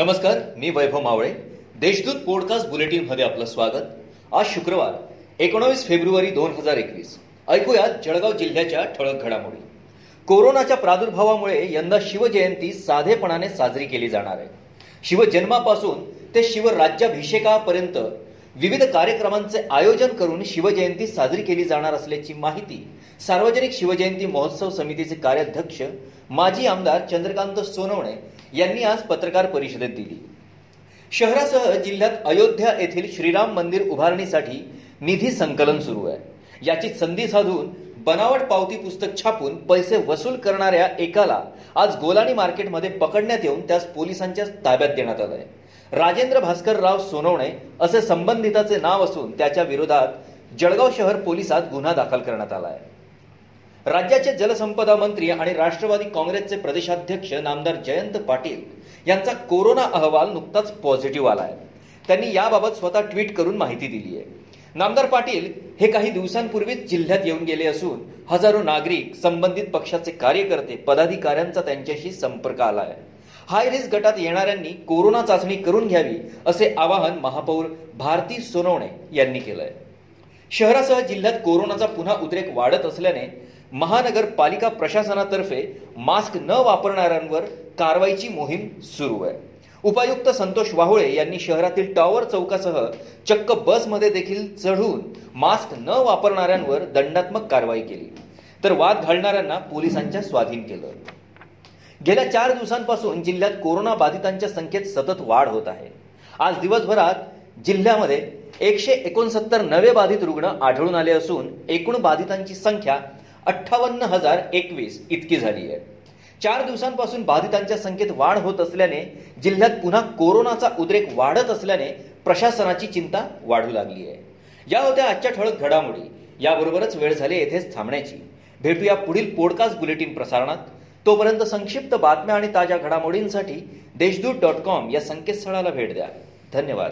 नमस्कार 0.00 0.38
मी 0.56 0.70
वैभव 0.70 1.00
मावळे. 1.00 1.34
देशदूत 1.80 2.14
पॉडकास्ट 2.14 2.68
बुलेटिनमध्ये 2.68 3.24
आपलं 3.24 3.44
स्वागत. 3.44 3.82
आज 4.32 4.46
शुक्रवार 4.46 4.92
एकोणावीस 5.38 5.88
फेब्रुवारी 5.88 6.26
दोन 6.26 6.50
हजार 6.50 6.76
एकवीस. 6.76 7.18
ऐकूयात 7.48 7.88
जळगाव 8.04 8.32
जिल्ह्याच्या 8.32 8.84
ठळक 8.84 9.22
घडामोडी. 9.22 9.56
कोरोनाच्या 10.26 10.76
प्रादुर्भावामुळे 10.76 11.66
यंदा 11.70 11.98
शिवजयंती 12.00 12.72
साधेपणाने 12.72 13.48
साजरी 13.48 13.86
केली 13.86 14.08
जाणार 14.08 14.38
आहे. 14.38 14.48
शिवजन्मापासून 15.04 16.10
ते 16.34 16.42
शिवराज्याभिषेकापर्यंत 16.42 17.98
विविध 18.56 18.82
कार्यक्रमांचे 18.82 19.58
आयोजन 19.70 20.06
करून 20.06 20.42
शिवजयंती 20.44 21.06
साजरी 21.06 21.42
केली 21.42 21.64
जाणार 21.64 21.94
असल्याची 21.94 22.32
माहिती 22.32 22.88
सार्वजनिक 23.26 23.72
शिवजयंती 23.72 24.26
महोत्सव 24.26 24.70
समितीचे 24.70 25.14
कार्याध्यक्ष 25.14 25.82
माजी 26.30 26.66
आमदार 26.66 27.06
चंद्रकांत 27.10 27.60
सोनवणे 27.60 28.12
यांनी 28.58 28.82
आज 28.82 29.02
पत्रकार 29.02 29.46
परिषदेत 29.46 29.88
दिली. 29.88 30.26
शहरासह 31.12 31.70
जिल्ह्यात 31.74 32.10
अयोध्या 32.24 32.72
येथील 32.80 33.10
श्रीराम 33.16 33.52
मंदिर 33.52 33.88
उभारणीसाठी 33.88 34.72
निधी 35.00 35.30
संकलन 35.30 35.80
सुरू 35.80 36.06
आहे. 36.06 36.18
याची 36.62 36.88
संधी 36.94 37.28
साधून 37.28 37.68
बनावट 38.00 38.42
पावती 38.48 38.76
पुस्तक 38.76 39.16
छापून 39.16 39.56
पैसे 39.68 39.96
वसूल 40.06 40.36
करणाऱ्या 40.36 40.86
एकाला 40.98 41.40
आज 41.76 41.96
गोलानी 41.96 42.34
मार्केटमध्ये 42.34 42.90
पकडण्यात 42.90 43.38
येऊन 43.44 43.60
त्यास 43.68 43.84
पोलिसांच्या 43.86 44.44
ताब्यात 44.64 44.94
देण्यात 44.96 45.20
आलंय. 45.20 45.42
राजेंद्र 45.92 46.40
भास्करराव 46.40 46.98
सोनवणे 47.00 47.50
असे 47.80 48.00
संबंधिताचे 48.00 48.76
नाव 48.76 49.04
असून 49.04 49.30
त्याच्या 49.38 49.62
विरोधात 49.62 50.56
जळगाव 50.60 50.90
शहर 50.96 51.16
पोलिसात 51.20 51.62
गुन्हा 51.72 51.92
दाखल 51.94 52.20
करण्यात 52.20 52.52
आला 52.52 52.68
आहे 52.68 52.88
राज्याचे 53.86 54.36
जलसंपदा 54.36 54.96
मंत्री 54.96 55.30
आणि 55.30 55.52
राष्ट्रवादी 55.54 56.08
काँग्रेसचे 56.10 56.56
प्रदेशाध्यक्ष 56.56 57.32
नामदार 57.34 57.76
जयंत 57.86 58.16
पाटील 58.18 58.60
यांचा 59.06 59.32
कोरोना 59.50 59.88
अहवाल 59.92 60.32
नुकताच 60.32 60.72
पॉझिटिव्ह 60.72 61.30
आला 61.30 61.42
आहे 61.42 61.54
त्यांनी 62.08 62.34
याबाबत 62.34 62.76
स्वतः 62.76 63.00
ट्विट 63.02 63.36
करून 63.36 63.56
माहिती 63.56 63.86
दिली 63.88 64.16
आहे 64.16 64.38
नामदार 64.74 65.06
पाटील 65.06 65.52
हे 65.80 65.90
काही 65.90 66.10
दिवसांपूर्वीच 66.10 66.88
जिल्ह्यात 66.90 67.18
येऊन 67.24 67.44
गेले 67.44 67.66
असून 67.66 68.00
हजारो 68.28 68.62
नागरिक 68.62 69.14
संबंधित 69.14 69.64
पक्षाचे 69.64 70.10
कार्यकर्ते 70.10 70.76
पदाधिकाऱ्यांचा 70.76 71.60
त्यांच्याशी 71.60 72.12
संपर्क 72.12 72.60
आला 72.60 72.80
आहे 72.80 72.94
हाय 73.48 73.70
रिस्क 73.70 73.94
गटात 73.94 74.18
येणाऱ्यांनी 74.18 74.72
कोरोना 74.88 75.22
चाचणी 75.22 75.56
करून 75.56 75.86
घ्यावी 75.88 76.16
असे 76.46 76.74
आवाहन 76.78 77.18
महापौर 77.18 77.66
भारती 77.98 78.40
सोनवणे 78.42 78.88
यांनी 79.12 79.38
केलंय. 79.38 79.70
शहरासह 80.50 81.00
जिल्ह्यात 81.00 81.40
कोरोनाचा 81.44 81.86
पुन्हा 81.86 82.14
उद्रेक 82.22 82.54
वाढत 82.54 82.86
असल्याने 82.86 83.26
महानगरपालिका 83.72 84.68
प्रशासनातर्फे 84.68 85.62
मास्क 85.96 86.36
न 86.36 86.50
वापरणाऱ्यांवर 86.50 87.44
कारवाईची 87.78 88.28
मोहीम 88.28 88.68
सुरू 88.80 89.22
आहे. 89.22 89.49
उपायुक्त 89.84 90.28
संतोष 90.28 90.72
वाहुळे 90.74 91.12
यांनी 91.14 91.38
शहरातील 91.38 91.92
टॉवर 91.94 92.24
चौकासह 92.24 92.80
चक्क 93.28 93.52
बसमध्ये 93.66 94.10
देखील 94.10 94.56
चढून 94.56 95.00
मास्क 95.34 95.74
न 95.78 95.88
वापरणाऱ्यांवर 95.88 96.84
दंडात्मक 96.84 97.46
कारवाई 97.50 97.80
केली. 97.80 98.08
तर 98.64 98.72
वाद 98.72 99.04
घालणाऱ्यांना 99.04 99.58
पोलिसांच्या 99.58 100.22
स्वाधीन 100.22 100.62
केलं. 100.62 100.90
गेल्या 102.06 102.30
चार 102.32 102.52
दिवसांपासून 102.52 103.22
जिल्ह्यात 103.22 103.52
कोरोना 103.62 103.94
बाधितांच्या 103.94 104.48
संख्येत 104.48 104.86
सतत 104.86 105.20
वाढ 105.20 105.48
होत 105.48 105.68
आहे. 105.68 105.88
आज 106.38 106.58
दिवसभरात 106.58 107.14
जिल्ह्यामध्ये 107.66 108.20
एकशे 108.60 108.92
एकोणसत्तर 108.92 109.62
नवे 109.62 109.90
बाधित 109.90 110.22
रुग्ण 110.22 110.44
आढळून 110.62 110.94
आले 110.94 111.10
असून 111.10 111.48
एकूण 111.68 111.96
बाधितांची 111.96 112.54
संख्या 112.54 112.98
अठ्ठावन्न 113.46 114.02
हजार 114.02 114.40
एकवीस 114.52 115.00
इतकी 115.10 115.36
झाली 115.36 115.66
आहे. 115.66 115.78
चार 116.42 116.64
दिवसांपासून 116.64 117.22
बाधितांच्या 117.22 117.78
संख्येत 117.78 118.10
वाढ 118.10 118.38
होत 118.38 118.58
असल्याने 118.60 119.24
जिल्ह्यात 119.42 119.70
पुन्हा 119.70 120.00
कोरोनाचा 120.00 120.68
उद्रेक 120.78 121.08
वाढत 121.14 121.50
असल्याने 121.50 121.86
प्रशासनाची 122.24 122.86
चिंता 122.86 123.28
वाढू 123.42 123.70
लागली 123.70 124.08
आहे. 124.08 124.16
या 124.70 124.80
होत्या 124.80 125.04
आजच्या 125.04 125.30
ठळक 125.30 125.60
घडामोडी. 125.60 126.12
याबरोबरच 126.40 126.96
वेळ 126.96 127.14
झाली 127.14 127.36
येथेच 127.36 127.74
थांबण्याची. 127.74 128.16
भेटूया 128.62 128.94
पुढील 128.94 129.34
पॉडकास्ट 129.34 129.78
बुलेटिन 129.78 130.14
प्रसारणात. 130.14 130.56
तोपर्यंत 131.06 131.40
संक्षिप्त 131.40 131.94
बातम्या 131.94 132.34
आणि 132.34 132.48
ताज्या 132.54 132.78
घडामोडींसाठी 132.78 133.80
देशदूत 133.94 134.34
डॉट 134.34 134.54
कॉम 134.54 134.90
या 134.90 135.00
संकेतस्थळाला 135.00 135.70
भेट 135.70 135.94
द्या. 135.94 136.06
धन्यवाद. 136.52 136.90